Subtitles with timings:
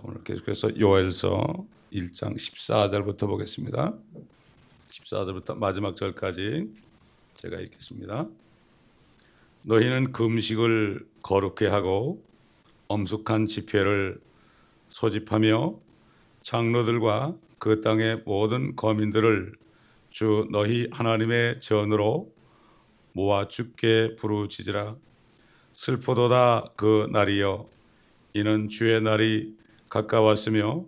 [0.00, 3.92] 자, 오늘 계속해서 요엘서 1장 14절부터 보겠습니다.
[4.90, 6.70] 14절부터 마지막 절까지
[7.34, 8.26] 제가 읽겠습니다.
[9.64, 12.22] 너희는 금식을 거룩해 하고
[12.88, 14.20] 엄숙한 집회를
[14.88, 15.78] 소집하며
[16.42, 19.52] 장로들과 그 땅의 모든 거민들을
[20.08, 22.32] 주 너희 하나님의 전으로
[23.12, 24.96] 모아 주께 부르짖으라
[25.74, 27.68] 슬프도다 그 날이여
[28.32, 29.60] 이는 주의 날이
[29.90, 30.84] 가까웠으며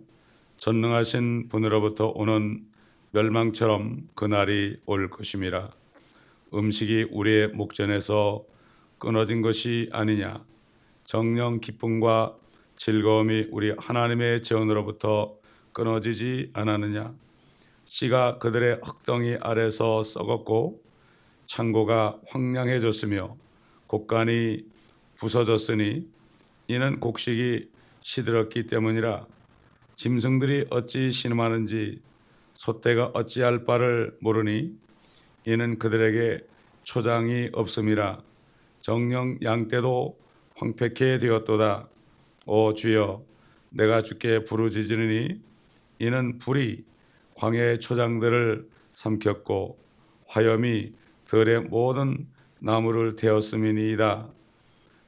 [0.57, 2.65] 전능하신 분으로부터 오는
[3.11, 5.69] 멸망처럼 그 날이 올 것임이라.
[6.53, 8.43] 음식이 우리의 목전에서
[8.97, 10.43] 끊어진 것이 아니냐.
[11.03, 12.37] 정령 기쁨과
[12.77, 15.35] 즐거움이 우리 하나님의 전으로부터
[15.73, 17.13] 끊어지지 않았느냐.
[17.85, 20.81] 씨가 그들의 흙덩이 아래서 썩었고
[21.45, 23.35] 창고가 황량해졌으며
[23.87, 24.63] 곡간이
[25.17, 26.07] 부서졌으니
[26.67, 27.69] 이는 곡식이
[28.03, 29.25] 시들었기 때문이라
[29.95, 32.01] 짐승들이 어찌 신음하는지
[32.53, 34.73] 소떼가 어찌할 바를 모르니
[35.45, 36.45] 이는 그들에게
[36.83, 38.21] 초장이 없음이라
[38.81, 40.17] 정령 양떼도
[40.55, 41.87] 황폐케 되었도다.
[42.45, 43.23] 오 주여
[43.69, 45.39] 내가 주께 부르짖으니
[45.99, 46.83] 이는 불이
[47.35, 49.79] 광야의 초장들을 삼켰고
[50.27, 50.93] 화염이
[51.25, 52.27] 들의 모든
[52.59, 54.29] 나무를 태웠음이니이다.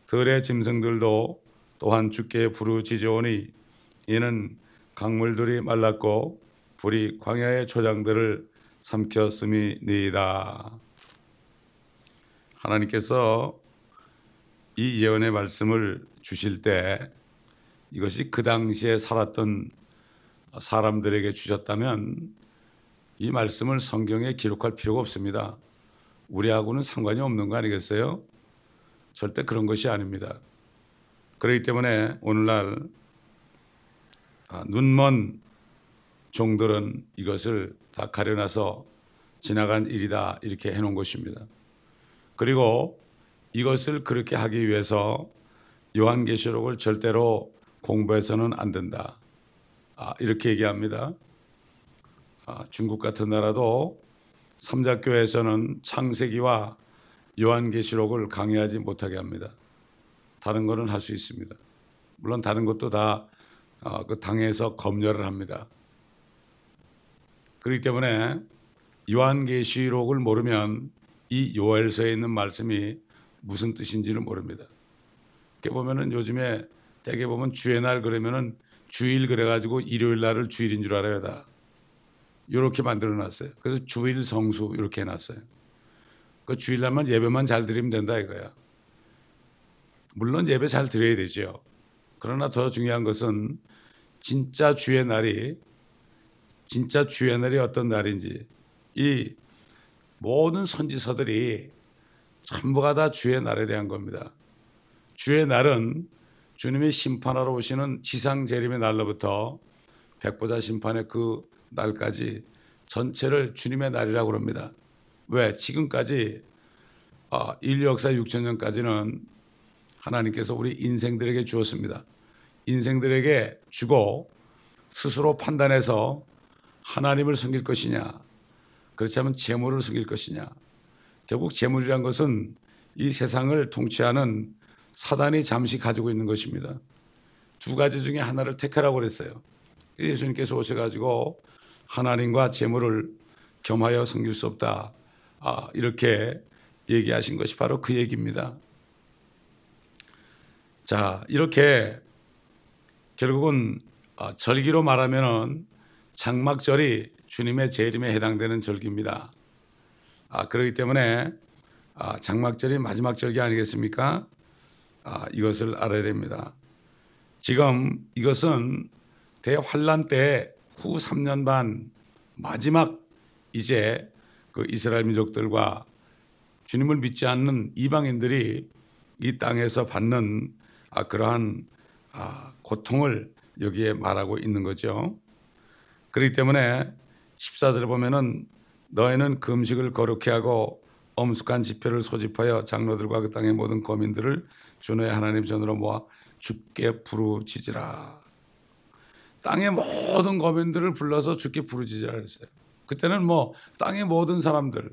[0.08, 1.45] 들의 짐승들도
[1.80, 3.48] 또한 주께 부르짖으오니
[4.08, 4.58] 이는
[4.96, 6.40] 강물들이 말랐고
[6.78, 8.48] 불이 광야의 초장들을
[8.82, 10.72] 삼켰음이니이다.
[12.56, 13.58] 하나님께서
[14.76, 17.12] 이 예언의 말씀을 주실 때
[17.92, 19.70] 이것이 그 당시에 살았던
[20.60, 22.34] 사람들에게 주셨다면
[23.18, 25.56] 이 말씀을 성경에 기록할 필요가 없습니다.
[26.30, 28.22] 우리하고는 상관이 없는 거 아니겠어요?
[29.14, 30.40] 절대 그런 것이 아닙니다.
[31.40, 32.78] 그렇기 때문에 오늘날
[34.48, 35.40] 아, 눈먼
[36.32, 38.86] 종들은 이것을 다 가려놔서
[39.40, 41.46] 지나간 일이다 이렇게 해놓은 것입니다.
[42.36, 43.00] 그리고
[43.54, 45.30] 이것을 그렇게 하기 위해서
[45.96, 49.18] 요한계시록을 절대로 공부해서는 안 된다.
[49.96, 51.14] 아, 이렇게 얘기합니다.
[52.46, 53.98] 아, 중국 같은 나라도
[54.58, 56.76] 삼자교에서는 창세기와
[57.40, 59.52] 요한계시록을 강의하지 못하게 합니다.
[60.46, 61.56] 다른 거는 할 수 있습니다.
[62.18, 63.28] 물론 다른 것도 다그
[63.82, 65.66] 어, 당에서 검열을 합니다.
[67.62, 68.40] 그렇기 때문에
[69.12, 70.92] 요한계시록을 모르면
[71.30, 73.00] 이 요엘서에 있는 말씀이
[73.42, 74.66] 무슨 뜻인지를 모릅니다.
[75.64, 76.68] 이렇게 보면은 요즘에
[77.02, 78.56] 대개 보면 주의 날 그러면은
[78.88, 81.44] 주일 그래가지고 일요일 날을 주일인 줄 알아요 다.
[82.50, 83.50] 이렇게 만들어 놨어요.
[83.62, 85.40] 그래서 주일 성수 이렇게 해놨어요.
[86.46, 88.54] 그 주일날만 예배만 잘 드리면 된다 이거야.
[90.18, 91.62] 물론 예배 잘 드려야 되죠.
[92.20, 93.60] 그러나 더 중요한 것은
[94.22, 95.58] 진짜 주의 날이
[96.66, 98.48] 진짜 주의 날이 어떤 날인지
[98.96, 99.34] 이
[100.18, 101.70] 모든 선지서들이
[102.42, 104.32] 전부가 다 주의 날에 대한 겁니다.
[105.16, 106.08] 주의 날은
[106.56, 109.60] 주님의 심판하러 오시는 지상 재림의 날로부터
[110.22, 112.42] 백보자 심판의 그 날까지
[112.86, 114.72] 전체를 주님의 날이라고 합니다.
[115.28, 115.56] 왜?
[115.56, 116.42] 지금까지
[117.32, 119.35] 아, 인류 역사 6천 년까지는
[120.06, 122.06] 하나님께서 우리 인생들에게 주었습니다.
[122.68, 124.30] 인생들에게 주고
[124.92, 126.24] 스스로 판단해서
[126.84, 128.20] 하나님을 섬길 것이냐,
[128.96, 130.50] 그렇지 않으면 재물을 섬길 것이냐.
[131.28, 132.56] 결국 재물이란 것은
[132.96, 134.54] 이 세상을 통치하는
[134.94, 136.80] 사단이 잠시 가지고 있는 것입니다.
[137.60, 139.42] 두 가지 중에 하나를 택하라고 그랬어요.
[139.98, 141.42] 예수님께서 오셔가지고
[141.88, 143.10] 하나님과 재물을
[143.64, 144.94] 겸하여 섬길 수 없다.
[145.40, 146.40] 아, 이렇게
[146.90, 148.56] 얘기하신 것이 바로 그 얘기입니다.
[150.86, 152.00] 자, 이렇게
[153.16, 153.80] 결국은
[154.16, 155.66] 아, 절기로 말하면은
[156.14, 159.32] 장막절이 주님의 재림에 해당되는 절기입니다.
[160.30, 161.32] 아, 그렇기 때문에
[161.96, 164.28] 아, 장막절이 마지막 절기 아니겠습니까?
[165.04, 166.54] 아, 이것을 알아야 됩니다.
[167.40, 168.90] 지금 이것은
[169.42, 171.90] 대환란 때 후 3년 반
[172.36, 173.00] 마지막
[173.54, 174.12] 이제
[174.52, 175.86] 그 이스라엘 민족들과
[176.66, 178.68] 주님을 믿지 않는 이방인들이
[179.22, 180.65] 이 땅에서 받는 아,
[181.04, 181.66] 그러한
[182.12, 185.18] 아, 고통을 여기에 말하고 있는 거죠.
[186.12, 186.94] 그렇기 때문에
[187.38, 188.48] 14절에 보면은
[188.88, 190.82] 너희는 금식을 거룩히 하고
[191.16, 194.46] 엄숙한 집회를 소집하여 장로들과 그 땅의 모든 거민들을
[194.80, 196.02] 주너의 하나님 전으로 모아
[196.40, 198.22] 죽게 부르짖으라.
[199.42, 202.48] 땅의 모든 거민들을 불러서 죽게 부르짖으라 그랬어요.
[202.86, 204.90] 그때는 뭐 땅의 모든 사람들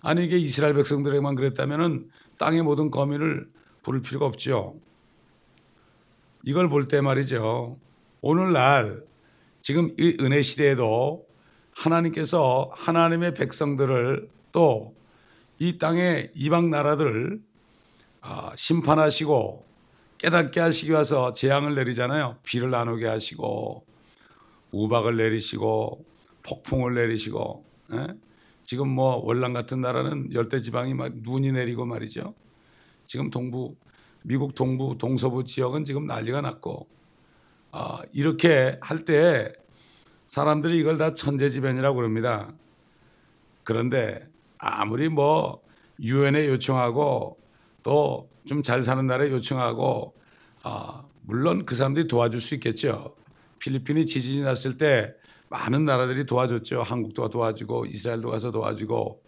[0.00, 3.48] 아니 이게 이스라엘 백성들에게만 그랬다면은 땅의 모든 거민을
[3.82, 4.76] 부를 필요가 없죠.
[6.44, 7.78] 이걸 볼 때 말이죠.
[8.20, 9.02] 오늘날
[9.60, 11.26] 지금 이 은혜 시대에도
[11.74, 14.92] 하나님께서 하나님의 백성들을 또
[15.62, 17.40] 이 땅의 이방 나라들을
[18.20, 19.64] 아, 심판하시고
[20.18, 22.38] 깨닫게 하시기 위해서 재앙을 내리잖아요.
[22.42, 23.84] 비를 나누게 하시고
[24.72, 26.04] 우박을 내리시고
[26.42, 28.08] 폭풍을 내리시고 예?
[28.64, 32.34] 지금 뭐 월남 같은 나라는 열대 지방이 막 눈이 내리고 말이죠.
[33.06, 33.76] 지금 동부
[34.24, 36.88] 미국 동부 동서부 지역은 지금 난리가 났고
[37.72, 39.52] 아, 이렇게 할 때
[40.28, 42.52] 사람들이 이걸 다 천재지변이라고 그럽니다.
[43.64, 44.26] 그런데
[44.58, 45.62] 아무리 뭐
[46.00, 47.38] 유엔에 요청하고
[47.82, 50.14] 또 좀 잘 사는 나라에 요청하고
[50.64, 53.14] 아, 물론 그 사람들이 도와줄 수 있겠죠.
[53.60, 55.14] 필리핀이 지진이 났을 때
[55.48, 56.82] 많은 나라들이 도와줬죠.
[56.82, 59.22] 한국도 도와주고 이스라엘도 가서 도와주고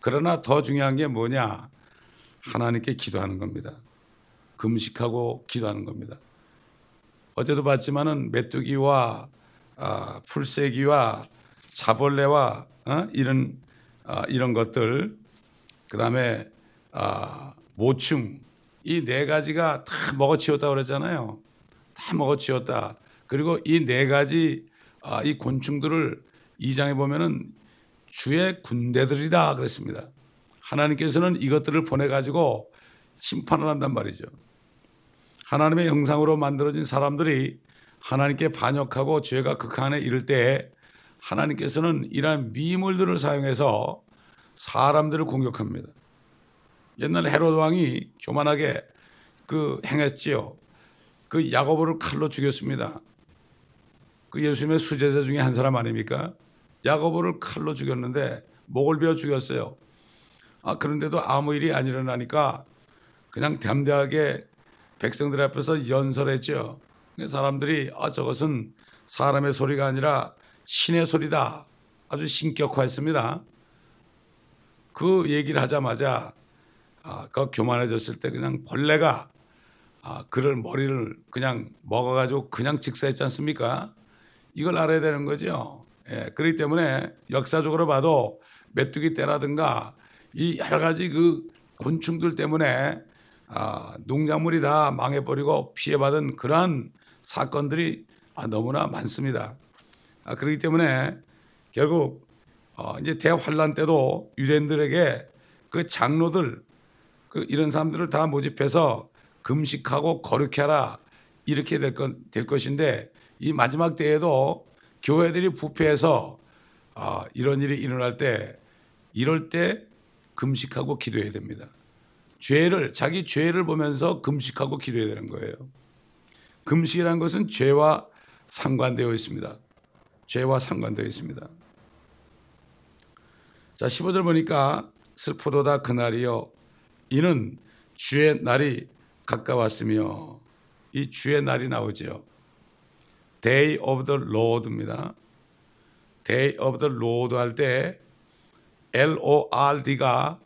[0.00, 1.68] 그러나 더 중요한 게 뭐냐?
[2.52, 3.72] 하나님께 기도하는 겁니다.
[4.56, 6.16] 금식하고 기도하는 겁니다.
[7.34, 9.28] 어제도 봤지만은 메뚜기와
[9.76, 11.22] 아, 풀새기와
[11.74, 13.08] 자벌레와 어?
[13.12, 13.58] 이런
[14.04, 15.16] 아, 이런 것들
[15.90, 16.48] 그 다음에
[16.92, 18.40] 아, 모충
[18.84, 21.38] 이 네 가지가 다 먹어치웠다 그랬잖아요.
[21.94, 22.96] 다 먹어치웠다.
[23.26, 24.64] 그리고 이 네 가지
[25.02, 26.22] 아, 이 곤충들을
[26.58, 27.52] 이 장에 보면은
[28.06, 30.08] 주의 군대들이다 그랬습니다.
[30.68, 32.70] 하나님께서는 이것들을 보내 가지고
[33.20, 34.24] 심판을 한단 말이죠.
[35.46, 37.58] 하나님의 형상으로 만들어진 사람들이
[38.00, 40.70] 하나님께 반역하고 죄가 극한에 이를 때
[41.20, 44.02] 하나님께서는 이러한 미물들을 사용해서
[44.56, 45.88] 사람들을 공격합니다.
[46.98, 48.82] 옛날 헤로드 왕이 교만하게
[49.46, 50.56] 그 행했지요.
[51.28, 53.00] 그 야고보를 칼로 죽였습니다.
[54.30, 56.34] 그 예수님의 수제자 중에 한 사람 아닙니까?
[56.84, 59.76] 야고보를 칼로 죽였는데 목을 베어 죽였어요.
[60.66, 62.64] 아 그런데도 아무 일이 안 일어나니까
[63.30, 64.44] 그냥 담대하게
[64.98, 66.80] 백성들 앞에서 연설했죠.
[67.28, 68.74] 사람들이 아 저것은
[69.06, 70.34] 사람의 소리가 아니라
[70.64, 71.66] 신의 소리다.
[72.08, 73.42] 아주 신격화했습니다.
[74.92, 76.32] 그 얘기를 하자마자
[77.04, 79.30] 아, 그 교만해졌을 때 그냥 벌레가
[80.02, 83.94] 아, 그를 머리를 그냥 먹어가지고 그냥 직사했지 않습니까?
[84.54, 85.84] 이걸 알아야 되는 거죠.
[86.10, 88.40] 예, 그렇기 때문에 역사적으로 봐도
[88.72, 89.94] 메뚜기 떼라든가
[90.36, 93.00] 이 여러 가지 그 곤충들 때문에
[93.48, 96.92] 아, 농작물이 다 망해버리고 피해받은 그러한
[97.22, 98.04] 사건들이
[98.34, 99.56] 아, 너무나 많습니다.
[100.24, 101.16] 아, 그렇기 때문에
[101.72, 102.28] 결국
[102.74, 105.26] 어, 이제 대환란 때도 유대인들에게
[105.70, 106.62] 그 장로들
[107.30, 109.08] 그 이런 사람들을 다 모집해서
[109.40, 110.98] 금식하고 거룩해 하라
[111.46, 114.66] 이렇게 될, 것, 될 것인데 이 마지막 때에도
[115.02, 116.38] 교회들이 부패해서
[116.94, 118.58] 아, 이런 일이 일어날 때
[119.14, 119.86] 이럴 때
[120.36, 121.68] 금식하고 기도해야 됩니다.
[122.38, 125.54] 죄를 자기 죄를 보면서 금식하고 기도해야 되는 거예요.
[126.64, 128.06] 금식이라는 것은 죄와
[128.48, 129.58] 상관되어 있습니다.
[130.26, 131.48] 죄와 상관되어 있습니다.
[133.76, 136.50] 자, 15절 보니까 슬프도다 그날이요.
[137.10, 137.58] 이는
[137.94, 138.88] 주의 날이
[139.26, 140.40] 가까웠으며
[140.92, 142.24] 이 주의 날이 나오죠.
[143.40, 145.14] Day of the Lord입니다.
[146.24, 148.00] Day of the Lord 할 때
[148.96, 150.38] L-O-R-D가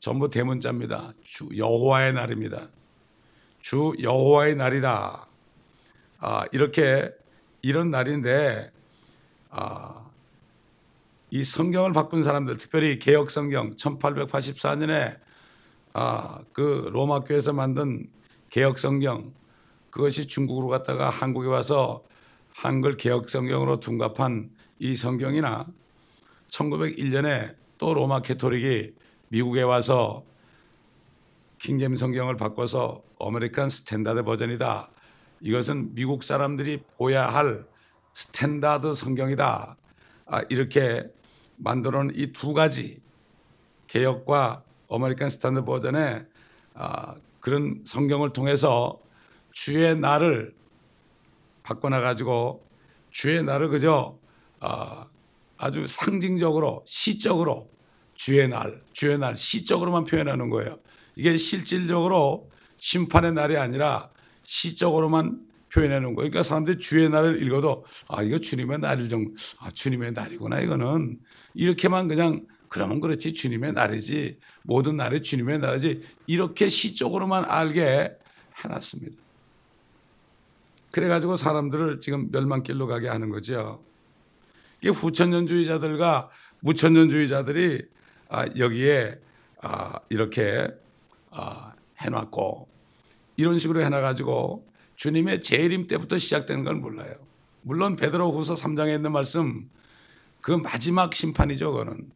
[0.00, 1.12] 전부 대문자입니다.
[1.22, 2.68] 주 여호와의 날입니다.
[3.60, 5.28] 주 여호와의 날이다.
[6.18, 7.12] 아, 이렇게
[7.62, 8.72] 이런 날인데
[9.50, 10.04] 아,
[11.30, 15.20] 이 성경을 바꾼 사람들, 특별히 개혁 성경 1884년에
[15.92, 18.10] 아, 그 로마 교회에서 만든
[18.50, 19.32] 개혁 성경
[19.90, 22.02] 그것이 중국으로 갔다가 한국에 와서
[22.52, 25.66] 한글 개혁 성경으로 둔갑한 이 성경이나
[26.50, 28.92] 1901년에 또 로마 가톨릭이
[29.28, 30.24] 미국에 와서
[31.58, 34.90] King James 성경을 바꿔서 American Standard Version이다.
[35.40, 37.64] 이것은 미국 사람들이 봐야 할
[38.14, 39.76] Standard 성경이다.
[40.26, 41.04] 아, 이렇게
[41.56, 43.00] 만들어 놓은 이 두 가지
[43.86, 46.26] 개혁과 American Standard Version의
[46.74, 49.00] 아, 그런 성경을 통해서
[49.52, 50.54] 주의 날을
[51.62, 52.66] 바꿔놔 가지고
[53.10, 54.18] 주의 날을 그저
[54.60, 55.06] 아,
[55.62, 57.70] 아주 상징적으로 시적으로
[58.14, 60.80] 주의 날, 주의 날 시적으로만 표현하는 거예요.
[61.14, 64.10] 이게 실질적으로 심판의 날이 아니라
[64.42, 65.40] 시적으로만
[65.72, 66.30] 표현하는 거예요.
[66.30, 71.20] 그러니까 사람들이 주의 날을 읽어도 아 이거 주님의 날일 정, 아 주님의 날이구나 이거는
[71.54, 78.10] 이렇게만 그냥 그러면 그렇지 주님의 날이지 모든 날이 주님의 날이지 이렇게 시적으로만 알게
[78.64, 79.16] 해놨습니다.
[80.90, 83.91] 그래가지고 사람들을 지금 멸망길로 가게 하는 거죠.
[84.88, 87.82] 후천년주의자들과 무천년주의자들이
[88.28, 89.18] 아, 여기에
[89.60, 90.68] 아, 이렇게
[91.30, 92.68] 아, 해놨고
[93.36, 97.14] 이런 식으로 해놔가지고 주님의 재림 때부터 시작되는 걸 몰라요.
[97.62, 99.68] 물론 베드로후서 3장에 있는 말씀
[100.40, 101.72] 그 마지막 심판이죠.
[101.72, 102.10] 그거는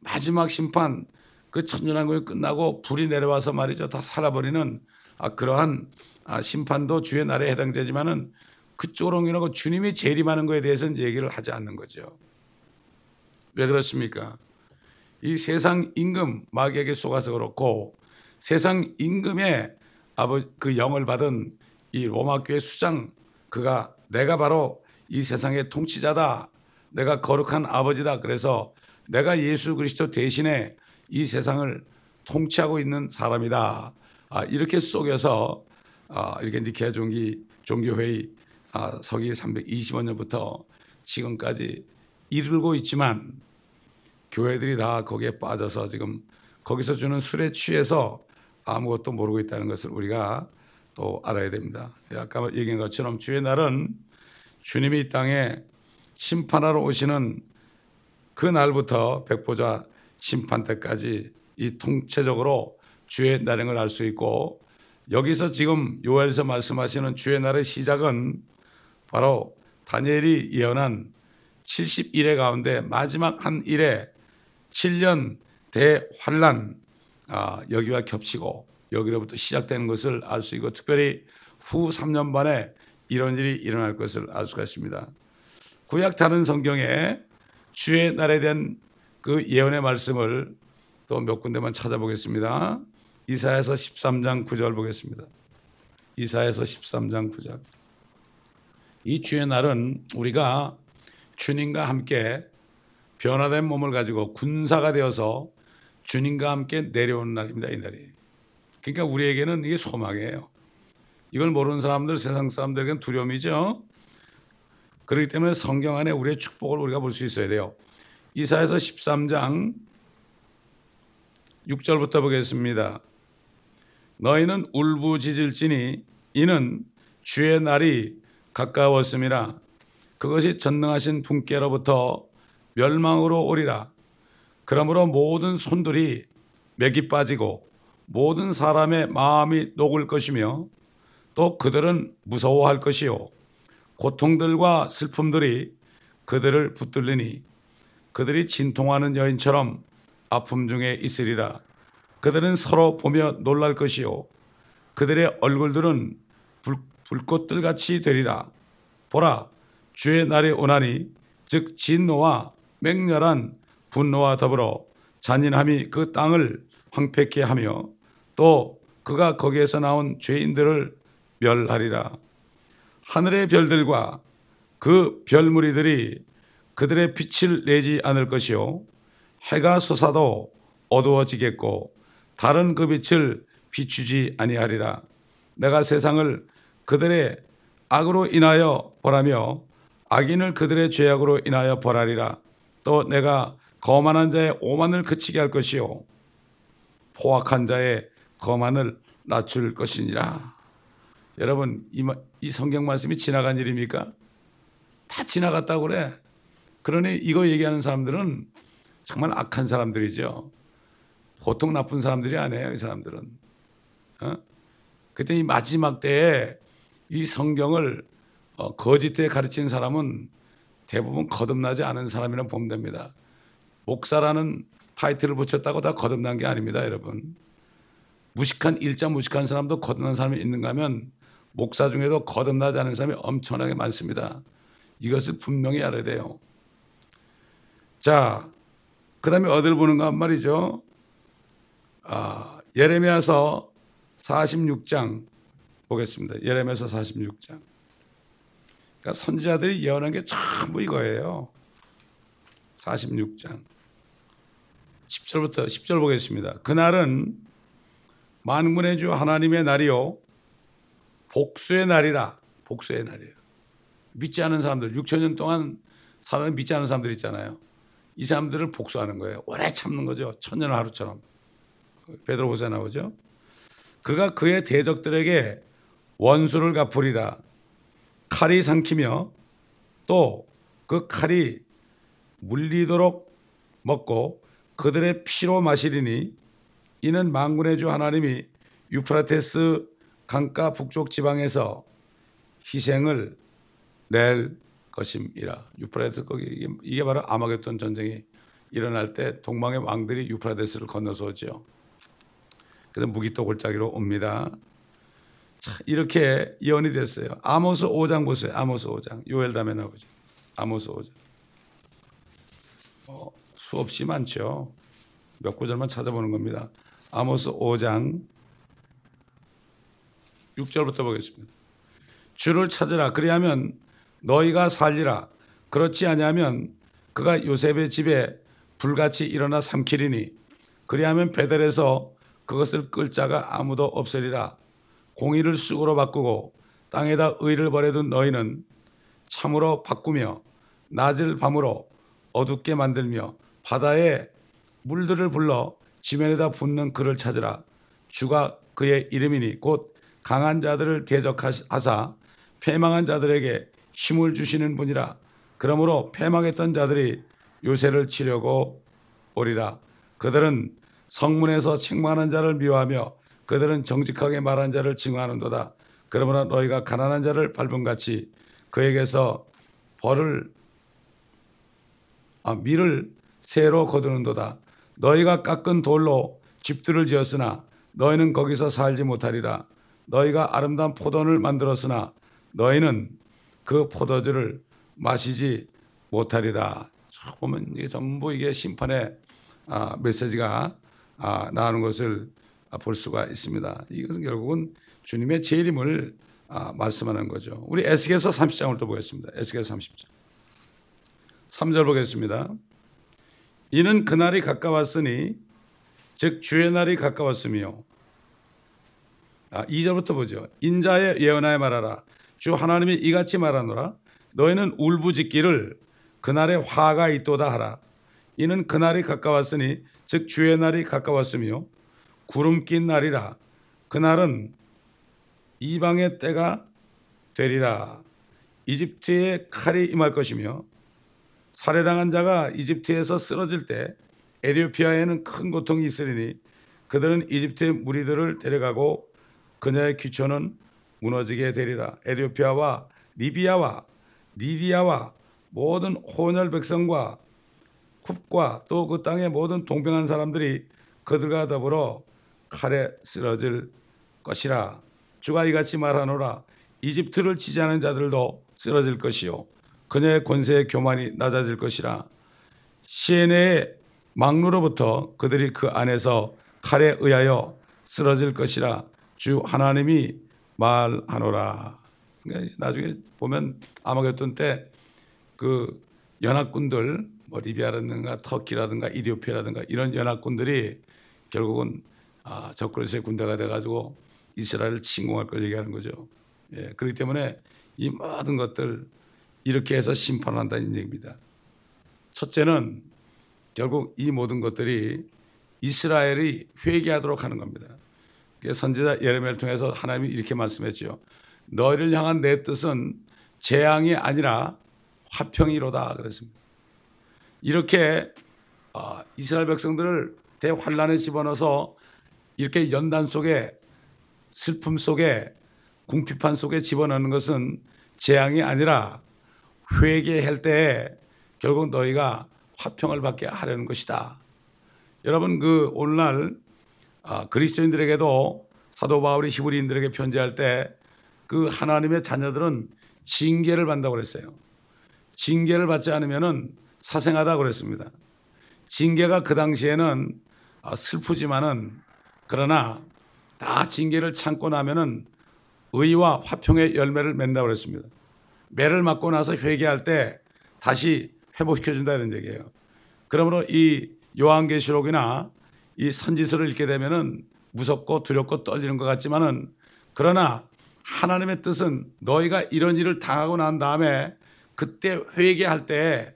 [0.00, 1.06] 마지막 심판
[1.50, 3.88] 그 천년왕국이 끝나고 불이 내려와서 말이죠.
[3.88, 4.80] 다 살아버리는
[5.18, 5.88] 아, 그러한
[6.24, 8.32] 아, 심판도 주의 날에 해당되지만은
[8.80, 12.16] 그쪽으로 옮기고 주님이 재림하는 거에 대해서는 얘기를 하지 않는 거죠.
[13.52, 14.38] 왜 그렇습니까?
[15.20, 17.94] 이 세상 임금 마귀에게 속아서 그렇고
[18.38, 19.74] 세상 임금의
[20.16, 21.52] 아버 그 영을 받은
[21.92, 23.10] 이 로마 교회 수장
[23.50, 26.48] 그가 내가 바로 이 세상의 통치자다.
[26.88, 28.20] 내가 거룩한 아버지다.
[28.20, 28.72] 그래서
[29.08, 30.74] 내가 예수 그리스도 대신에
[31.10, 31.84] 이 세상을
[32.24, 33.92] 통치하고 있는 사람이다.
[34.30, 35.64] 아, 이렇게 속여서
[36.08, 38.39] 아, 이렇게 니케아 종기 종교회의
[38.72, 40.64] 아, 서기 325년부터
[41.04, 41.84] 지금까지
[42.30, 43.40] 이르고 있지만
[44.30, 46.22] 교회들이 다 거기에 빠져서 지금
[46.62, 48.24] 거기서 주는 술에 취해서
[48.64, 50.48] 아무것도 모르고 있다는 것을 우리가
[50.94, 51.92] 또 알아야 됩니다.
[52.14, 53.88] 아까 얘기한 것처럼 주의 날은
[54.62, 55.56] 주님이 이 땅에
[56.14, 57.42] 심판하러 오시는
[58.34, 59.84] 그 날부터 백보자
[60.18, 64.60] 심판 때까지 이 통체적으로 주의 날인 걸 알 수 있고
[65.10, 68.42] 여기서 지금 요엘서 말씀하시는 주의 날의 시작은
[69.10, 71.12] 바로 다니엘이 예언한
[71.64, 74.08] 71회 가운데 마지막 한 일에
[74.70, 75.38] 7년
[75.70, 76.76] 대환란
[77.28, 81.22] 아, 여기와 겹치고 여기로부터 시작되는 것을 알 수 있고 특별히
[81.60, 82.70] 후 3년 반에
[83.08, 85.08] 이런 일이 일어날 것을 알 수가 있습니다.
[85.86, 87.20] 구약 다른 성경에
[87.72, 88.78] 주의 날에 대한
[89.20, 90.54] 그 예언의 말씀을
[91.08, 92.80] 또 몇 군데만 찾아보겠습니다.
[93.26, 95.24] 이사야서 13장 9절 보겠습니다.
[96.16, 97.58] 이사야서 13장 9절.
[99.04, 100.76] 이 주의 날은 우리가
[101.36, 102.44] 주님과 함께
[103.18, 105.48] 변화된 몸을 가지고 군사가 되어서
[106.02, 107.68] 주님과 함께 내려오는 날입니다.
[107.68, 108.08] 이 날이.
[108.82, 110.48] 그러니까 우리에게는 이게 소망이에요.
[111.32, 113.82] 이걸 모르는 사람들, 세상 사람들에게는 두려움이죠.
[115.04, 117.74] 그렇기 때문에 성경 안에 우리의 축복을 우리가 볼 수 있어야 돼요.
[118.34, 119.74] 이사에서 13장
[121.68, 123.00] 6절부터 보겠습니다.
[124.18, 126.04] 너희는 울부짖을지니
[126.34, 126.84] 이는
[127.22, 128.19] 주의 날이
[128.52, 129.56] 가까웠음이라
[130.18, 132.24] 그것이 전능하신 분께로부터
[132.74, 133.90] 멸망으로 오리라.
[134.64, 136.24] 그러므로 모든 손들이
[136.76, 137.66] 맥이 빠지고
[138.06, 140.66] 모든 사람의 마음이 녹을 것이며
[141.34, 143.28] 또 그들은 무서워할 것이요.
[143.96, 145.72] 고통들과 슬픔들이
[146.24, 147.42] 그들을 붙들리니
[148.12, 149.82] 그들이 진통하는 여인처럼
[150.28, 151.60] 아픔 중에 있으리라.
[152.20, 154.26] 그들은 서로 보며 놀랄 것이요.
[154.94, 156.18] 그들의 얼굴들은
[157.10, 158.48] 불, 불꽃들 같이 되리라
[159.10, 159.48] 보라
[159.92, 161.10] 주의 날이 오나니
[161.44, 163.56] 즉 진노와 맹렬한
[163.90, 164.84] 분노와 더불어
[165.18, 166.62] 잔인함이 그 땅을
[166.92, 167.88] 황폐케 하며
[168.36, 170.94] 또 그가 거기에서 나온 죄인들을
[171.40, 172.12] 멸하리라.
[173.02, 174.20] 하늘의 별들과
[174.78, 176.22] 그 별무리들이
[176.74, 178.82] 그들의 빛을 내지 않을 것이요.
[179.50, 180.50] 해가 솟아도
[180.88, 181.92] 어두워지겠고
[182.36, 185.02] 다른 그 빛을 비추지 아니하리라.
[185.56, 186.46] 내가 세상을
[186.90, 187.36] 그들의
[187.88, 189.62] 악으로 인하여 벌하며
[190.08, 192.40] 악인을 그들의 죄악으로 인하여 벌하리라.
[192.82, 196.02] 또 내가 거만한 자의 오만을 그치게 할 것이요.
[197.12, 200.52] 포악한 자의 거만을 낮출 것이니라.
[201.38, 202.04] 여러분 이,
[202.40, 204.10] 이 성경 말씀이 지나간 일입니까?
[205.06, 206.12] 다 지나갔다고 그래.
[206.82, 208.48] 그러니 이거 얘기하는 사람들은
[209.04, 210.50] 정말 악한 사람들이죠.
[211.38, 212.72] 보통 나쁜 사람들이 아니에요.
[212.72, 213.30] 이 사람들은.
[214.22, 214.32] 어?
[215.14, 216.58] 그때 이 마지막 때에
[217.10, 218.02] 이 성경을
[218.56, 220.28] 어, 거짓에 가르치는 사람은
[220.86, 223.12] 대부분 거듭나지 않은 사람이라 보면 됩니다.
[223.84, 224.64] 목사라는
[224.94, 227.34] 타이틀을 붙였다고 다 거듭난 게 아닙니다, 여러분.
[228.32, 231.10] 무식한 일자 무식한 사람도 거듭난 사람이 있는가 하면
[231.52, 234.40] 목사 중에도 거듭나지 않은 사람이 엄청나게 많습니다.
[235.00, 236.38] 이것을 분명히 알아야 돼요.
[237.98, 238.48] 자,
[239.20, 240.82] 그 다음에 어딜 보는가 한 말이죠.
[242.02, 243.70] 아, 예레미야서
[244.18, 245.29] 46장
[245.90, 246.42] 보겠습니다.
[246.42, 247.60] 예레미야서 46장.
[249.00, 251.48] 그러니까 선지자들이 예언한 게 전부 이거예요.
[252.78, 253.62] 46장.
[255.08, 256.60] 10절부터 10절 보겠습니다.
[256.62, 257.36] 그날은
[258.42, 260.16] 만군의 주 하나님의 날이요
[261.32, 263.34] 복수의 날이라 복수의 날이에요.
[264.12, 265.78] 믿지 않은 사람들 6천 년 동안
[266.20, 267.58] 사람 믿지 않은 사람들 있잖아요.
[268.16, 269.42] 이 사람들을 복수하는 거예요.
[269.46, 270.34] 오래 참는 거죠.
[270.40, 271.20] 천년 하루처럼.
[272.26, 273.12] 베드로보서 나오죠.
[274.02, 275.69] 그가 그의 대적들에게
[276.20, 277.38] 원수를 갚으리라.
[278.28, 279.32] 칼이 삼키며
[280.06, 280.50] 또
[280.90, 281.60] 그 칼이
[282.40, 283.32] 물리도록
[283.82, 284.42] 먹고
[284.74, 286.34] 그들의 피로 마시리니
[287.02, 288.44] 이는 망군의 주 하나님이
[288.90, 289.88] 유프라테스
[290.26, 291.84] 강가 북쪽 지방에서
[292.74, 293.36] 희생을
[294.08, 294.56] 낼
[294.90, 295.64] 것임이라.
[295.78, 298.24] 유프라데스 거기 이게, 바로 아마겟돈 전쟁이
[298.72, 301.64] 일어날 때 동방의 왕들이 유프라데스를 건너서 오죠.
[302.90, 304.50] 그래서 무기또 골짜기로 옵니다.
[305.60, 307.28] 자, 이렇게 예언이 됐어요.
[307.42, 308.52] 아모스 5장 보세요.
[308.54, 309.28] 아모스 5장.
[309.28, 310.06] 요엘담에 나오죠.
[310.56, 311.10] 아모스 5장.
[313.08, 314.72] 어, 수없이 많죠.
[315.38, 316.70] 몇 구절만 찾아보는 겁니다.
[317.10, 318.22] 아모스 5장
[320.56, 321.52] 6절부터 보겠습니다.
[322.34, 323.78] 주를 찾으라 그리하면
[324.22, 325.28] 너희가 살리라
[325.68, 326.74] 그렇지 아니하면
[327.12, 328.38] 그가 요셉의 집에
[328.78, 330.32] 불같이 일어나 삼키리니
[330.86, 332.12] 그리하면 베델에서
[332.46, 334.56] 그것을 끌 자가 아무도 없으리라
[335.20, 336.54] 공의를 쑥으로 바꾸고
[336.88, 338.64] 땅에다 의를 버려둔 너희는
[339.26, 340.40] 참으로 바꾸며
[340.88, 341.86] 낮을 밤으로
[342.32, 344.28] 어둡게 만들며 바다에
[344.84, 347.62] 물들을 불러 지면에다 붓는 그를 찾으라.
[348.08, 352.14] 주가 그의 이름이니 곧 강한 자들을 대적하사
[352.60, 355.16] 패망한 자들에게 힘을 주시는 분이라.
[355.58, 357.22] 그러므로 패망했던 자들이
[357.62, 358.82] 요새를 치려고
[359.34, 359.78] 오리라.
[360.16, 360.72] 그들은
[361.08, 363.19] 성문에서 책망하는 자를 미워하며
[363.50, 365.72] 그들은 정직하게 말한 자를 증오하는도다.
[366.08, 368.30] 그러므로 너희가 가난한 자를 밟음같이
[368.70, 369.44] 그에게서
[370.00, 370.48] 벌을
[372.44, 373.10] 아, 밀을
[373.42, 374.56] 새로 거두는도다.
[374.94, 379.66] 너희가 깎은 돌로 집들을 지었으나 너희는 거기서 살지 못하리라.
[380.06, 382.12] 너희가 아름다운 포도를 만들었으나
[382.52, 383.10] 너희는
[383.64, 384.62] 그 포도주를
[384.94, 385.66] 마시지
[386.10, 386.88] 못하리라.
[387.40, 389.16] 보면 이게 전부 이게 심판의
[389.66, 390.76] 아, 메시지가
[391.18, 392.30] 아, 나오는 것을
[392.78, 393.84] 볼 수가 있습니다.
[393.90, 396.14] 이것은 결국은 주님의 재림을
[396.48, 397.64] 아, 말씀하는 거죠.
[397.68, 399.30] 우리 에스겔서 30장을 또 보겠습니다.
[399.34, 400.06] 에스겔 30장.
[401.50, 402.48] 3절 보겠습니다.
[403.70, 405.36] 이는 그날이 가까웠으니
[406.16, 407.82] 즉 주의 날이 가까웠으며
[409.50, 410.48] 아, 2절부터 보죠.
[410.60, 412.02] 인자의 예언하여 말하라.
[412.38, 413.94] 주 하나님이 이같이 말하노라.
[414.32, 415.76] 너희는 울부짖기를
[416.20, 417.78] 그날에 화가 있도다 하라.
[418.36, 421.64] 이는 그날이 가까웠으니 즉 주의 날이 가까웠으며
[422.30, 423.36] 구름 낀 날이라.
[423.88, 424.54] 그날은
[425.58, 426.64] 이방의 때가
[427.34, 428.00] 되리라.
[428.66, 430.62] 이집트에 칼이 임할 것이며
[431.52, 433.96] 살해당한 자가 이집트에서 쓰러질 때
[434.44, 436.34] 에디오피아에는 큰 고통이 있으리니
[436.86, 439.08] 그들은 이집트의 무리들을 데려가고
[439.58, 440.56] 그녀의 귀천은
[441.00, 441.96] 무너지게 되리라.
[442.06, 443.84] 에디오피아와 리비아와
[444.36, 445.12] 리디아와
[445.50, 447.18] 모든 혼혈 백성과
[448.04, 450.64] 쿱과 또 그 땅의 모든 동병한 사람들이
[451.02, 452.04] 그들과 더불어
[452.50, 453.70] 칼에 쓰러질
[454.22, 454.80] 것이라.
[455.20, 456.42] 주가 이같이 말하노라.
[456.82, 459.46] 이집트를 치지하는 자들도 쓰러질 것이요.
[459.88, 462.04] 그녀의 권세의 교만이 낮아질 것이라.
[462.82, 463.74] 시에네의
[464.12, 468.84] 막루로부터 그들이 그 안에서 칼에 의하여 쓰러질 것이라.
[469.16, 470.16] 주 하나님이
[470.56, 471.78] 말하노라.
[472.22, 474.70] 그러니까 나중에 보면 아마겟돈 때
[475.40, 475.82] 그
[476.22, 480.78] 연합군들 뭐 리비아라든가 터키라든가 이디오피아라든가 이런 연합군들이
[481.30, 481.82] 결국은
[482.22, 483.96] 아, 적그리스의 군대가 돼가지고
[484.36, 486.08] 이스라엘을 침공할 걸 얘기하는 거죠.
[486.54, 487.38] 예, 그렇기 때문에
[487.76, 488.86] 이 모든 것들
[489.44, 491.16] 이렇게 해서 심판한다는 얘기입니다.
[492.12, 492.82] 첫째는
[493.54, 495.04] 결국 이 모든 것들이
[495.60, 497.66] 이스라엘이 회개하도록 하는 겁니다.
[498.52, 500.98] 선지자 예레미야를 통해서 하나님이 이렇게 말씀했죠.
[501.46, 502.94] 너희를 향한 내 뜻은
[503.38, 504.56] 재앙이 아니라
[505.10, 506.38] 화평이로다 그랬습니다.
[507.42, 508.10] 이렇게
[508.72, 511.74] 어, 이스라엘 백성들을 대환란에 집어넣어서
[512.40, 513.52] 이렇게 연단 속에
[514.30, 515.32] 슬픔 속에
[515.86, 517.60] 궁핍한 속에 집어넣는 것은
[517.96, 519.00] 재앙이 아니라
[519.80, 520.96] 회개할 때
[521.38, 522.26] 결국 너희가
[522.58, 524.18] 화평을 받게 하려는 것이다.
[525.04, 526.36] 여러분 그 오늘날
[527.02, 530.80] 아, 그리스도인들에게도 사도 바울이 히브리인들에게 편지할 때
[531.30, 532.68] 그 하나님의 자녀들은
[533.04, 534.34] 징계를 받는다고 그랬어요.
[535.14, 536.50] 징계를 받지 않으면은
[536.80, 537.92] 사생하다 그랬습니다.
[538.66, 540.20] 징계가 그 당시에는
[540.62, 541.80] 아, 슬프지만은
[542.30, 542.80] 그러나
[543.38, 545.04] 다 징계를 참고 나면은
[545.72, 547.88] 의와 화평의 열매를 맺는다고 그랬습니다.
[548.50, 550.20] 매를 맞고 나서 회개할 때
[550.60, 552.48] 다시 회복시켜 준다는 얘기예요.
[553.08, 555.28] 그러므로 이 요한계시록이나
[555.76, 559.52] 이 선지서를 읽게 되면은 무섭고 두렵고 떨리는 것 같지만은
[559.92, 560.44] 그러나
[560.84, 564.14] 하나님의 뜻은 너희가 이런 일을 당하고 난 다음에
[564.54, 566.14] 그때 회개할 때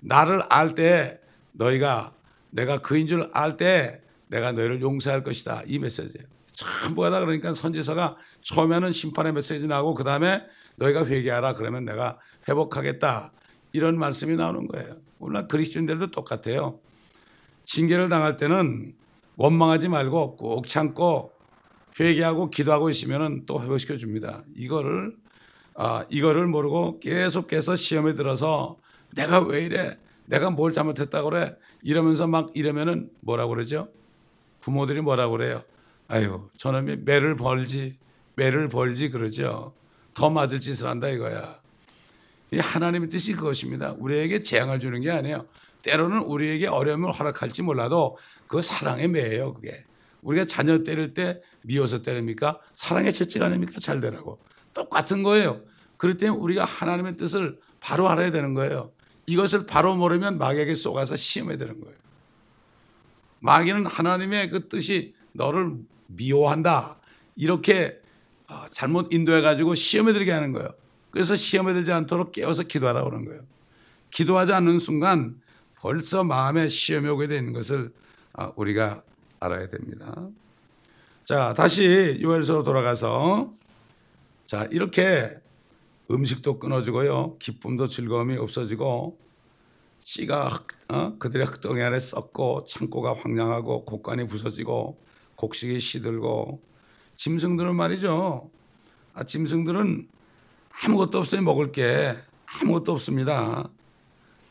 [0.00, 1.20] 나를 알 때
[1.52, 2.14] 너희가
[2.48, 4.01] 내가 그인 줄 알 때
[4.32, 6.26] 내가 너희를 용서할 것이다 이 메시지예요.
[6.52, 10.42] 전부 다 그러니까 선지서가 처음에는 심판의 메시지 나오고 그 다음에
[10.76, 12.18] 너희가 회개하라 그러면 내가
[12.48, 13.32] 회복하겠다
[13.72, 14.96] 이런 말씀이 나오는 거예요.
[15.18, 16.80] 물론 그리스도인들도 똑같아요.
[17.66, 18.94] 징계를 당할 때는
[19.36, 21.32] 원망하지 말고 꼭 참고
[21.98, 24.44] 회개하고 기도하고 있으면 또 회복시켜 줍니다.
[24.56, 25.14] 이거를
[25.74, 28.78] 아, 이거를 모르고 계속해서 시험에 들어서
[29.14, 29.98] 내가 왜 이래?
[30.26, 31.54] 내가 뭘 잘못했다 그래?
[31.82, 33.88] 이러면서 막 이러면은 뭐라고 그러죠?
[34.62, 35.62] 부모들이 뭐라고 그래요?
[36.08, 37.98] 아유, 저놈이 매를 벌지,
[38.36, 39.74] 매를 벌지 그러죠.
[40.14, 41.60] 더 맞을 짓을 한다 이거야.
[42.52, 43.94] 이 하나님의 뜻이 그것입니다.
[43.98, 45.46] 우리에게 재앙을 주는 게 아니에요.
[45.82, 49.84] 때로는 우리에게 어려움을 허락할지 몰라도 그 사랑의 매예요, 그게.
[50.22, 52.60] 우리가 자녀 때릴 때 미워서 때립니까?
[52.74, 53.80] 사랑의 채찍 아닙니까?
[53.80, 54.38] 잘 되라고.
[54.74, 55.62] 똑같은 거예요.
[55.96, 58.92] 그럴 때 우리가 하나님의 뜻을 바로 알아야 되는 거예요.
[59.26, 61.96] 이것을 바로 모르면 마귀에게 쏘가서 시험해야 되는 거예요.
[63.42, 65.74] 마귀는 하나님의 그 뜻이 너를
[66.06, 66.96] 미워한다.
[67.36, 68.00] 이렇게
[68.46, 70.68] 아, 잘못 인도해 가지고 시험에 들게 하는 거예요.
[71.10, 73.42] 그래서 시험에 들지 않도록 깨워서 기도하라고 그러는 거예요.
[74.10, 75.40] 기도하지 않는 순간
[75.76, 77.92] 벌써 마음에 시험이 오게 되는 것을
[78.32, 79.02] 아, 우리가
[79.40, 80.28] 알아야 됩니다.
[81.24, 83.52] 자, 다시 요엘서로 돌아가서
[84.46, 85.30] 자, 이렇게
[86.10, 87.38] 음식도 끊어지고요.
[87.38, 89.18] 기쁨도 즐거움이 없어지고
[90.02, 91.16] 씨가 흙, 어?
[91.18, 94.98] 그들의 흙덩이 안에 썩고 창고가 황량하고 곡간이 부서지고
[95.36, 96.60] 곡식이 시들고
[97.14, 98.50] 짐승들은 말이죠.
[99.14, 100.08] 아, 짐승들은
[100.84, 101.42] 아무것도 없어요.
[101.42, 103.68] 먹을 게 아무것도 없습니다.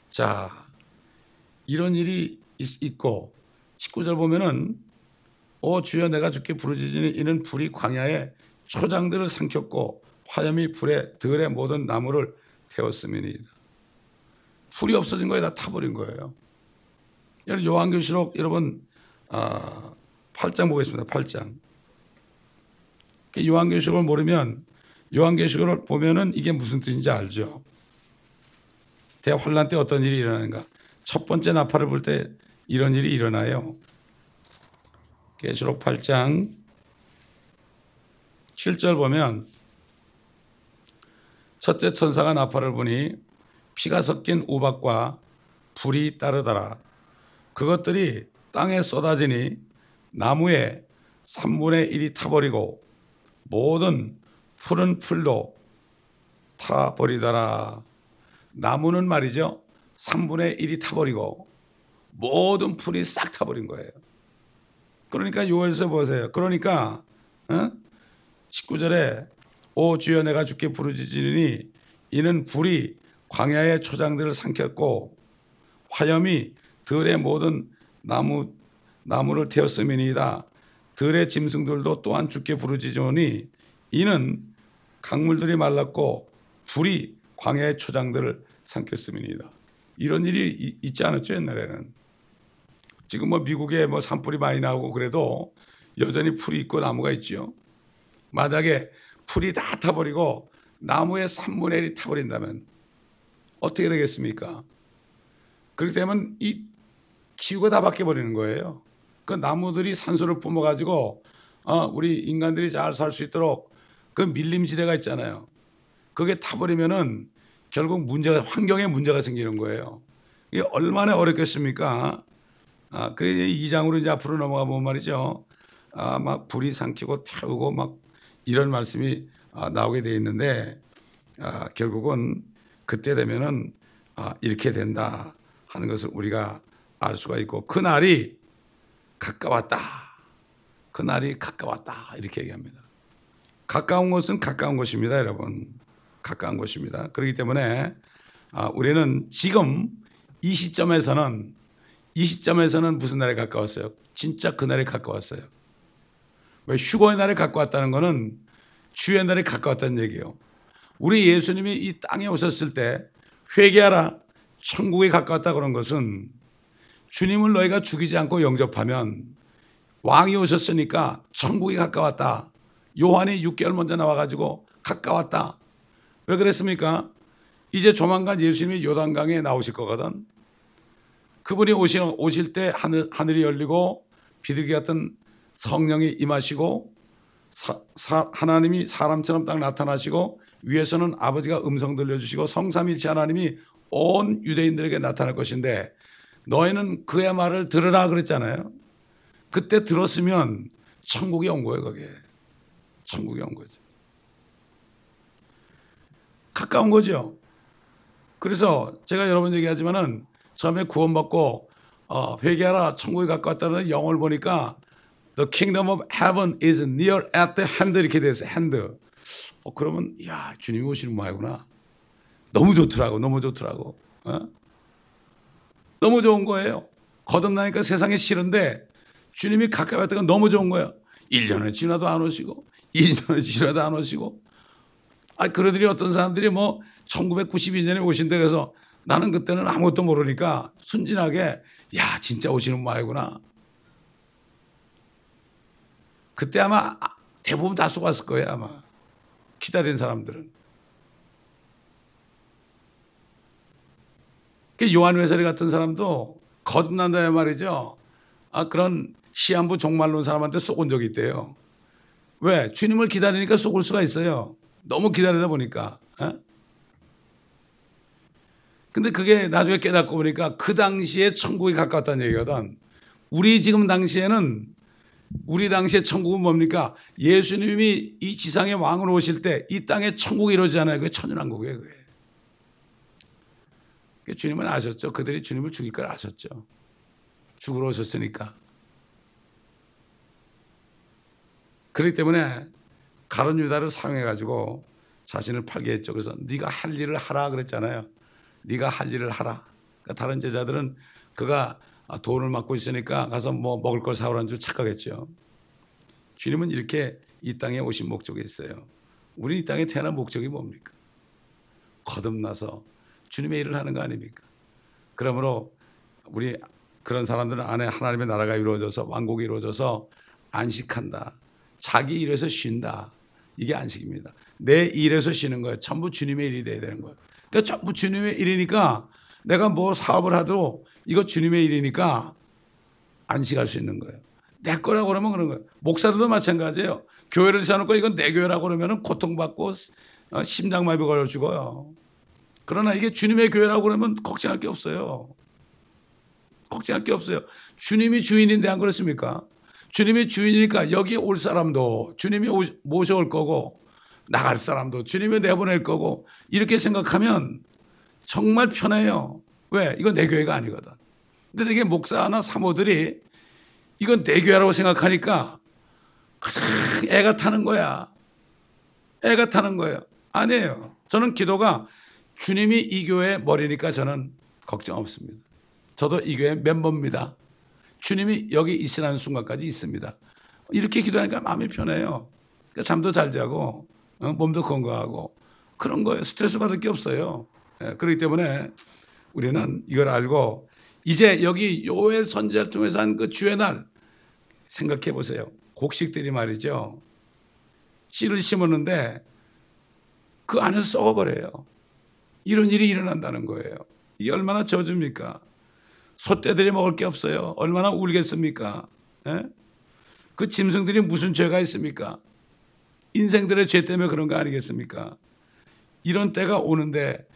[0.10, 0.66] 자,
[1.66, 3.34] 이런 일이 있, 고
[3.78, 4.80] 19절 보면은
[5.60, 8.32] 오 주여 내가 죽게 부르짖으니 이는 불이 광야에
[8.66, 12.34] 초장들을 삼켰고 화염이 불에 들의 모든 나무를
[12.70, 13.61] 태웠음이니이다.
[14.72, 16.34] 불이 없어진 거에 다 타버린 거예요.
[17.48, 18.82] 여러분 요한계시록 여러분
[19.30, 19.94] 아,
[20.34, 21.06] 8장 보겠습니다.
[21.06, 21.54] 8장.
[23.38, 24.66] 요한계시록을 모르면
[25.16, 27.62] 요한계시록을 보면은 이게 무슨 뜻인지 알죠.
[29.22, 30.66] 대환란 때 어떤 일이 일어나는가?
[31.04, 32.30] 첫 번째 나팔을 불 때
[32.68, 33.76] 이런 일이 일어나요.
[35.40, 36.54] 계시록 8장
[38.56, 39.48] 7절 보면
[41.60, 43.16] 첫째 천사가 나팔을 부니
[43.76, 45.18] 피가 섞인 우박과
[45.76, 46.78] 불이 따르더라.
[47.54, 49.58] 그것들이 땅에 쏟아지니
[50.12, 50.84] 나무에
[51.26, 52.82] 3분의 1이 타버리고
[53.44, 54.18] 모든
[54.58, 55.56] 푸른 풀도
[56.58, 57.84] 타버리더라.
[58.54, 59.62] 나무는 말이죠.
[59.96, 61.48] 3분의 1이 타버리고
[62.12, 63.90] 모든 풀이 싹 타버린 거예요.
[65.10, 66.32] 그러니까 요엘서 보세요.
[66.32, 67.04] 그러니까
[67.50, 67.72] 어?
[68.50, 69.28] 19절에
[69.76, 71.70] 오 주여 내가 죽게 부르짖으니
[72.12, 72.98] 이는 불이
[73.32, 75.18] 광야의 초장들을 삼켰고
[75.90, 77.70] 화염이 들의 모든
[78.02, 78.54] 나무
[79.04, 80.46] 나무를 태웠음이니이다.
[80.96, 83.48] 들의 짐승들도 또한 죽게 부르짖으니
[83.92, 84.44] 이는
[85.02, 86.30] 강물들이 말랐고
[86.68, 89.50] 불이 광야의 초장들을 삼켰음이니이다.
[89.98, 91.94] 이런 일이 있지 않았죠 옛날에는.
[93.08, 95.54] 지금 뭐 미국에 뭐 산불이 많이 나오고 그래도
[95.98, 97.54] 여전히 풀이 있고 나무가 있죠.
[98.32, 98.90] 만약에
[99.26, 102.71] 풀이 다 타버리고 나무의 3분의 1이 타버린다면
[103.62, 104.64] 어떻게 되겠습니까?
[105.76, 106.64] 그렇게 되면 이
[107.38, 108.82] 기후가 다 바뀌어버리는 거예요.
[109.26, 111.24] 그 나무들이 산소를 뿜어가지고
[111.64, 113.72] 어, 우리 인간들이 잘 살 수 있도록
[114.14, 115.48] 그 밀림지대가 있잖아요.
[116.14, 117.30] 그게 타버리면은
[117.70, 120.02] 결국 문제가 환경에 문제가 생기는 거예요.
[120.52, 122.24] 이게 얼마나 어렵겠습니까?
[122.90, 125.46] 아, 그래 이 장으로 이제 앞으로 넘어가 보면 말이죠.
[125.94, 127.96] 아, 막 불이 삼키고 태우고 막
[128.46, 130.80] 이런 말씀이 아, 나오게 돼 있는데
[131.40, 132.44] 아, 결국은
[132.92, 133.74] 그때 되면은
[134.18, 135.34] 아, 이렇게 된다
[135.66, 136.60] 하는 것을 우리가
[137.00, 138.38] 알 수가 있고 그 날이
[139.18, 139.80] 가까웠다.
[140.92, 142.82] 그 날이 가까웠다 이렇게 얘기합니다.
[143.66, 145.74] 가까운 것은 가까운 것입니다, 여러분.
[146.22, 147.08] 가까운 것입니다.
[147.14, 147.96] 그렇기 때문에
[148.74, 149.88] 우리는 지금
[150.42, 151.56] 이 시점에서는
[152.14, 153.94] 이 시점에서는 무슨 날에 가까웠어요?
[154.16, 155.44] 진짜 그 날에 가까웠어요.
[156.66, 158.38] 왜 휴거의 날에 가까웠다는 것은
[158.92, 160.36] 주의 날에 가까웠다는 얘기예요.
[161.02, 163.04] 우리 예수님이 이 땅에 오셨을 때
[163.58, 164.18] 회개하라
[164.58, 166.30] 천국에 가까웠다 그런 것은
[167.10, 169.24] 주님을 너희가 죽이지 않고 영접하면
[170.04, 172.52] 왕이 오셨으니까 천국에 가까웠다.
[173.00, 175.58] 요한이 6개월 먼저 나와가지고 가까웠다.
[176.28, 177.10] 왜 그랬습니까?
[177.72, 180.28] 이제 조만간 예수님이 요단강에 나오실 거거든.
[181.42, 184.06] 그분이 오실, 오실 때 하늘, 하늘이 열리고
[184.44, 185.16] 비둘기 같은
[185.56, 186.94] 성령이 임하시고
[187.50, 193.58] 사, 사, 하나님이 사람처럼 딱 나타나시고 위에서는 아버지가 음성 들려주시고 성삼일치 하나님이
[193.90, 195.92] 온 유대인들에게 나타날 것인데
[196.48, 198.72] 너희는 그의 말을 들으라 그랬잖아요.
[199.52, 200.70] 그때 들었으면
[201.02, 202.08] 천국이 온 거예요, 그게.
[203.04, 203.82] 천국이 온 거죠.
[206.54, 207.36] 가까운 거죠.
[208.40, 211.70] 그래서 제가 여러분 얘기하지만은 처음에 구원받고
[212.08, 214.78] 어, 회개하라 천국에 가까웠다는 영어를 보니까
[215.36, 218.78] The kingdom of heaven is near at the hand 이렇게 돼서 hand.
[219.64, 221.66] 어, 그러면 야 주님이 오시는 모양이구나.
[222.52, 223.98] 너무 좋더라고, 너무 좋더라고.
[224.26, 224.40] 어?
[226.00, 226.88] 너무 좋은 거예요.
[227.26, 228.88] 거듭나니까 세상에 싫은데
[229.34, 230.92] 주님이 가까이 왔다가 너무 좋은 거야.
[231.32, 234.42] 1년을 지나도 안 오시고 2년을 지나도 안 오시고
[235.38, 238.74] 아 그러더니 어떤 사람들이 뭐 1992년에 오신다 그래서
[239.06, 241.62] 나는 그때는 아무것도 모르니까 순진하게
[241.96, 243.40] 야 진짜 오시는 모양이구나.
[246.36, 246.98] 그때 아마
[247.44, 248.82] 대부분 다 속았을 거예요 아마
[249.62, 250.50] 기다린 사람들은.
[254.76, 257.96] 그 요한 회사리 같은 사람도 거듭난다 말이죠.
[258.52, 261.56] 아 그런 시한부 종말론 사람한테 속은 적이 있대요.
[262.42, 262.72] 왜?
[262.72, 264.56] 주님을 기다리니까 속을 수가 있어요.
[264.82, 266.00] 너무 기다리다 보니까.
[266.20, 266.34] 어?
[268.92, 272.78] 근데 그게 나중에 깨닫고 보니까 그 당시에 천국이 가까웠다는 얘기거든.
[273.30, 274.68] 우리 지금 당시에는
[275.46, 276.96] 우리 당시에 천국은 뭡니까?
[277.20, 281.00] 예수님이 이 지상의 왕으로 오실 때 이 땅에 천국이 이루어지잖아요.
[281.00, 281.82] 그게 천연왕국이에요.
[281.82, 282.02] 그게.
[284.36, 285.12] 주님은 아셨죠.
[285.12, 286.48] 그들이 주님을 죽일 걸 아셨죠.
[287.58, 288.56] 죽으러 오셨으니까.
[291.92, 292.68] 그렇기 때문에
[293.28, 294.86] 가론 유다를 사용해 가지고
[295.26, 296.14] 자신을 팔게 했죠.
[296.14, 298.08] 그래서 네가 할 일을 하라 그랬잖아요.
[298.64, 299.66] 네가 할 일을 하라.
[300.04, 300.96] 그러니까 다른 제자들은
[301.36, 301.80] 그가
[302.20, 305.28] 돈을 맡고 있으니까 가서 뭐 먹을 걸 사오라는 줄 착각했죠.
[306.36, 308.86] 주님은 이렇게 이 땅에 오신 목적이 있어요.
[309.36, 310.92] 우리 이 땅에 태어난 목적이 뭡니까?
[312.04, 312.84] 거듭나서
[313.30, 314.44] 주님의 일을 하는 거 아닙니까?
[315.16, 315.72] 그러므로
[316.26, 316.58] 우리
[317.04, 320.08] 그런 사람들은 안에 하나님의 나라가 이루어져서 왕국이 이루어져서
[320.52, 321.34] 안식한다.
[321.78, 323.12] 자기 일에서 쉰다.
[323.58, 324.34] 이게 안식입니다.
[324.58, 325.80] 내 일에서 쉬는 거예요.
[325.80, 327.16] 전부 주님의 일이 돼야 되는 거예요.
[327.50, 329.08] 그러니까 전부 주님의 일이니까
[329.44, 332.34] 내가 뭐 사업을 하도 이거 주님의 일이니까
[333.28, 334.20] 안식할 수 있는 거예요.
[334.60, 335.62] 내 거라고 그러면 그런 거예요.
[335.80, 337.04] 목사들도 마찬가지예요.
[337.32, 339.74] 교회를 세워놓고 이건 내 교회라고 그러면 고통받고
[340.32, 341.88] 어, 심장마비 걸려 죽어요.
[342.66, 345.30] 그러나 이게 주님의 교회라고 그러면 걱정할 게 없어요.
[346.70, 347.42] 걱정할 게 없어요.
[347.78, 349.42] 주님이 주인인데 안 그렇습니까?
[349.90, 352.48] 주님이 주인이니까 여기 올 사람도 주님이
[352.84, 353.80] 모셔올 거고
[354.30, 357.62] 나갈 사람도 주님이 내보낼 거고 이렇게 생각하면
[358.24, 359.42] 정말 편해요.
[359.72, 359.96] 왜?
[360.00, 360.92] 이건 내 교회가 아니거든.
[361.56, 363.22] 근데 이게 목사나 사모들이
[364.00, 365.60] 이건 내 교회라고 생각하니까
[367.08, 368.10] 애가 타는 거야.
[369.24, 370.02] 애가 타는 거예요.
[370.34, 370.96] 아니에요.
[371.10, 371.88] 저는 기도가
[372.38, 374.34] 주님이 이 교회 머리니까 저는
[374.66, 375.42] 걱정 없습니다.
[375.96, 377.36] 저도 이 교회 멤버입니다.
[378.00, 380.18] 주님이 여기 있으라는 순간까지 있습니다.
[380.72, 382.28] 이렇게 기도하니까 마음이 편해요.
[382.72, 383.88] 그러니까 잠도 잘 자고
[384.20, 385.34] 어, 몸도 건강하고
[385.78, 387.46] 그런 거에 스트레스 받을 게 없어요.
[387.84, 388.70] 예, 그렇기 때문에
[389.34, 390.70] 우리는 이걸 알고
[391.06, 393.86] 이제 여기 요엘 선지자를 통해서 한 그 주의 날
[394.68, 395.52] 생각해 보세요.
[395.76, 397.02] 곡식들이 말이죠.
[398.08, 399.24] 씨를 심었는데
[400.46, 401.66] 그 안에서 썩어버려요.
[402.44, 403.76] 이런 일이 일어난다는 거예요.
[404.18, 405.40] 이게 얼마나 저주입니까?
[406.18, 407.54] 소떼들이 먹을 게 없어요.
[407.58, 408.88] 얼마나 울겠습니까?
[409.28, 409.32] 에?
[409.32, 409.44] 예?
[410.36, 412.20] 그 짐승들이 무슨 죄가 있습니까?
[413.14, 415.18] 인생들의 죄 때문에 그런 거 아니겠습니까?
[416.04, 417.28] 이런 때가 오는데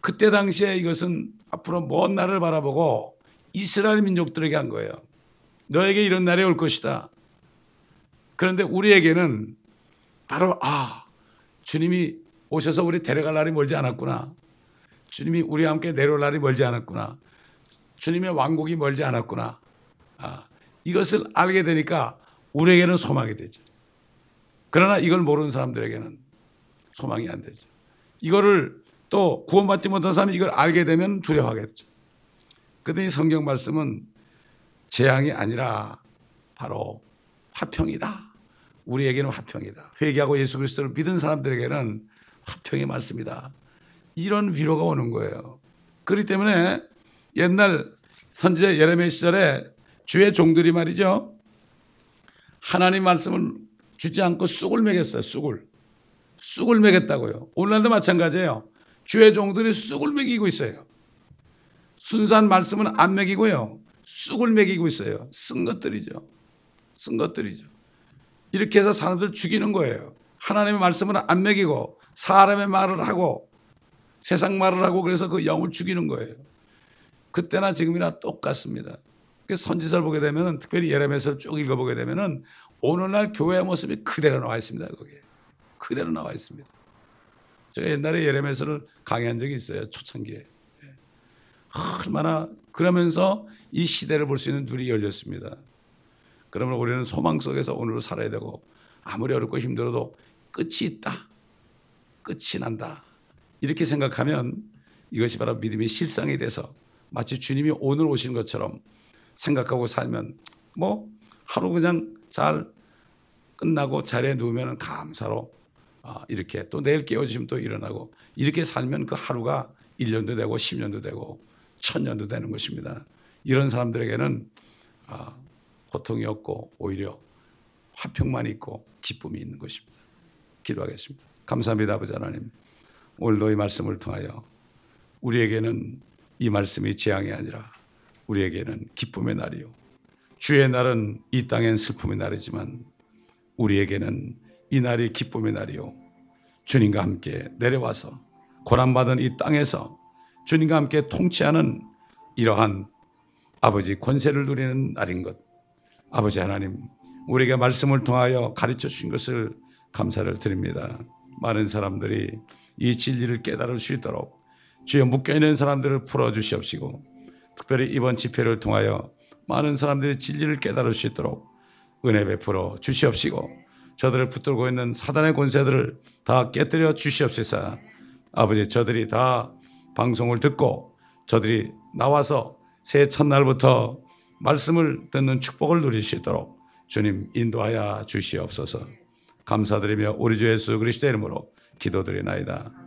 [0.00, 3.16] 그때 당시에 이것은 앞으로 먼 날을 바라보고
[3.52, 4.90] 이스라엘 민족들에게 한 거예요.
[5.66, 7.08] 너에게 이런 날이 올 것이다.
[8.36, 9.56] 그런데 우리에게는
[10.26, 11.04] 바로 아
[11.62, 12.16] 주님이
[12.48, 14.32] 오셔서 우리 데려갈 날이 멀지 않았구나.
[15.10, 17.18] 주님이 우리와 함께 내려올 날이 멀지 않았구나.
[17.96, 19.60] 주님의 왕국이 멀지 않았구나.
[20.18, 20.46] 아,
[20.84, 22.18] 이것을 알게 되니까
[22.54, 23.62] 우리에게는 소망이 되죠.
[24.70, 26.18] 그러나 이걸 모르는 사람들에게는
[26.92, 27.68] 소망이 안 되죠.
[28.22, 28.81] 이거를
[29.12, 31.84] 또 구원받지 못한 사람이 이걸 알게 되면 두려워하겠죠.
[32.82, 34.06] 그런데 이 성경 말씀은
[34.88, 36.00] 재앙이 아니라
[36.54, 37.02] 바로
[37.52, 38.32] 화평이다.
[38.86, 39.92] 우리에게는 화평이다.
[40.00, 42.02] 회개하고 예수 그리스도를 믿은 사람들에게는
[42.46, 43.52] 화평의 말씀이다.
[44.14, 45.60] 이런 위로가 오는 거예요.
[46.04, 46.80] 그렇기 때문에
[47.36, 47.92] 옛날
[48.32, 49.64] 선지자 예레미야 시절에
[50.06, 51.34] 주의 종들이 말이죠.
[52.60, 53.56] 하나님 말씀을
[53.98, 55.20] 주지 않고 쑥을 먹였어요.
[55.20, 55.66] 쑥을.
[56.38, 57.48] 쑥을 먹였다고요.
[57.54, 58.71] 오늘날도 마찬가지예요.
[59.12, 60.86] 주의 종들이 쑥을 먹이고 있어요.
[61.96, 63.78] 순수한 말씀은 안 먹이고요.
[64.02, 65.28] 쑥을 먹이고 있어요.
[65.30, 66.26] 쓴 것들이죠.
[66.94, 67.66] 쓴 것들이죠.
[68.52, 70.14] 이렇게 해서 사람들 죽이는 거예요.
[70.38, 73.50] 하나님의 말씀은 안 먹이고 사람의 말을 하고
[74.20, 76.34] 세상 말을 하고 그래서 그 영을 죽이는 거예요.
[77.32, 78.96] 그때나 지금이나 똑같습니다.
[79.54, 82.44] 선지서를 보게 되면 특별히 예레미야서를 쭉 읽어보게 되면
[82.80, 84.86] 오늘날 교회의 모습이 그대로 나와 있습니다.
[84.86, 85.20] 거기에
[85.76, 86.81] 그대로 나와 있습니다.
[87.72, 89.84] 제가 옛날에 예레미야서를 강의한 적이 있어요.
[89.86, 90.46] 초창기에.
[90.84, 90.94] 예.
[92.04, 95.56] 얼마나 그러면서 이 시대를 볼 수 있는 눈이 열렸습니다.
[96.50, 98.62] 그러면 우리는 소망 속에서 오늘을 살아야 되고
[99.02, 100.14] 아무리 어렵고 힘들어도
[100.50, 101.28] 끝이 있다.
[102.22, 103.02] 끝이 난다.
[103.60, 104.62] 이렇게 생각하면
[105.10, 106.74] 이것이 바로 믿음의 실상이 돼서
[107.10, 108.80] 마치 주님이 오늘 오신 것처럼
[109.36, 110.38] 생각하고 살면
[110.76, 111.08] 뭐
[111.44, 112.70] 하루 그냥 잘
[113.56, 115.50] 끝나고 자리에 누우면 감사로
[116.02, 121.40] 아, 이렇게 또 내일 깨워주시면 또 일어나고 이렇게 살면 그 하루가 1년도 되고 10년도 되고
[121.80, 123.04] 1000년도 되는 것입니다.
[123.44, 124.50] 이런 사람들에게는
[125.06, 125.36] 아,
[125.90, 127.18] 고통이 없고 오히려
[127.94, 129.98] 화평만 있고 기쁨이 있는 것입니다.
[130.64, 131.24] 기도하겠습니다.
[131.46, 132.50] 감사합니다, 아버지 하나님.
[133.18, 134.44] 오늘도 이 말씀을 통하여
[135.20, 136.00] 우리에게는
[136.38, 137.72] 이 말씀이 재앙이 아니라
[138.26, 139.70] 우리에게는 기쁨의 날이요.
[140.38, 142.84] 주의 날은 이 땅엔 슬픔의 날이지만
[143.56, 144.36] 우리에게는
[144.72, 145.92] 이 날이 기쁨의 날이요.
[146.64, 148.18] 주님과 함께 내려와서
[148.64, 149.98] 고난받은 이 땅에서
[150.46, 151.82] 주님과 함께 통치하는
[152.36, 152.86] 이러한
[153.60, 155.36] 아버지 권세를 누리는 날인 것.
[156.10, 156.78] 아버지 하나님,
[157.28, 159.52] 우리에게 말씀을 통하여 가르쳐 주신 것을
[159.92, 160.98] 감사를 드립니다.
[161.42, 162.30] 많은 사람들이
[162.78, 164.42] 이 진리를 깨달을 수 있도록
[164.86, 167.04] 주여 묶여있는 사람들을 풀어주시옵시고
[167.58, 169.10] 특별히 이번 집회를 통하여
[169.46, 171.46] 많은 사람들이 진리를 깨달을 수 있도록
[172.06, 173.61] 은혜 베풀어 주시옵시고
[173.96, 177.78] 저들을 붙들고 있는 사단의 권세들을 다 깨뜨려 주시옵소서
[178.32, 179.52] 아버지 저들이 다
[179.96, 183.98] 방송을 듣고 저들이 나와서 새해 첫날부터
[184.40, 188.86] 말씀을 듣는 축복을 누릴 수 있도록 주님 인도하여 주시옵소서
[189.44, 192.81] 감사드리며 우리 주 예수 그리스도의 이름으로 기도드리나이다.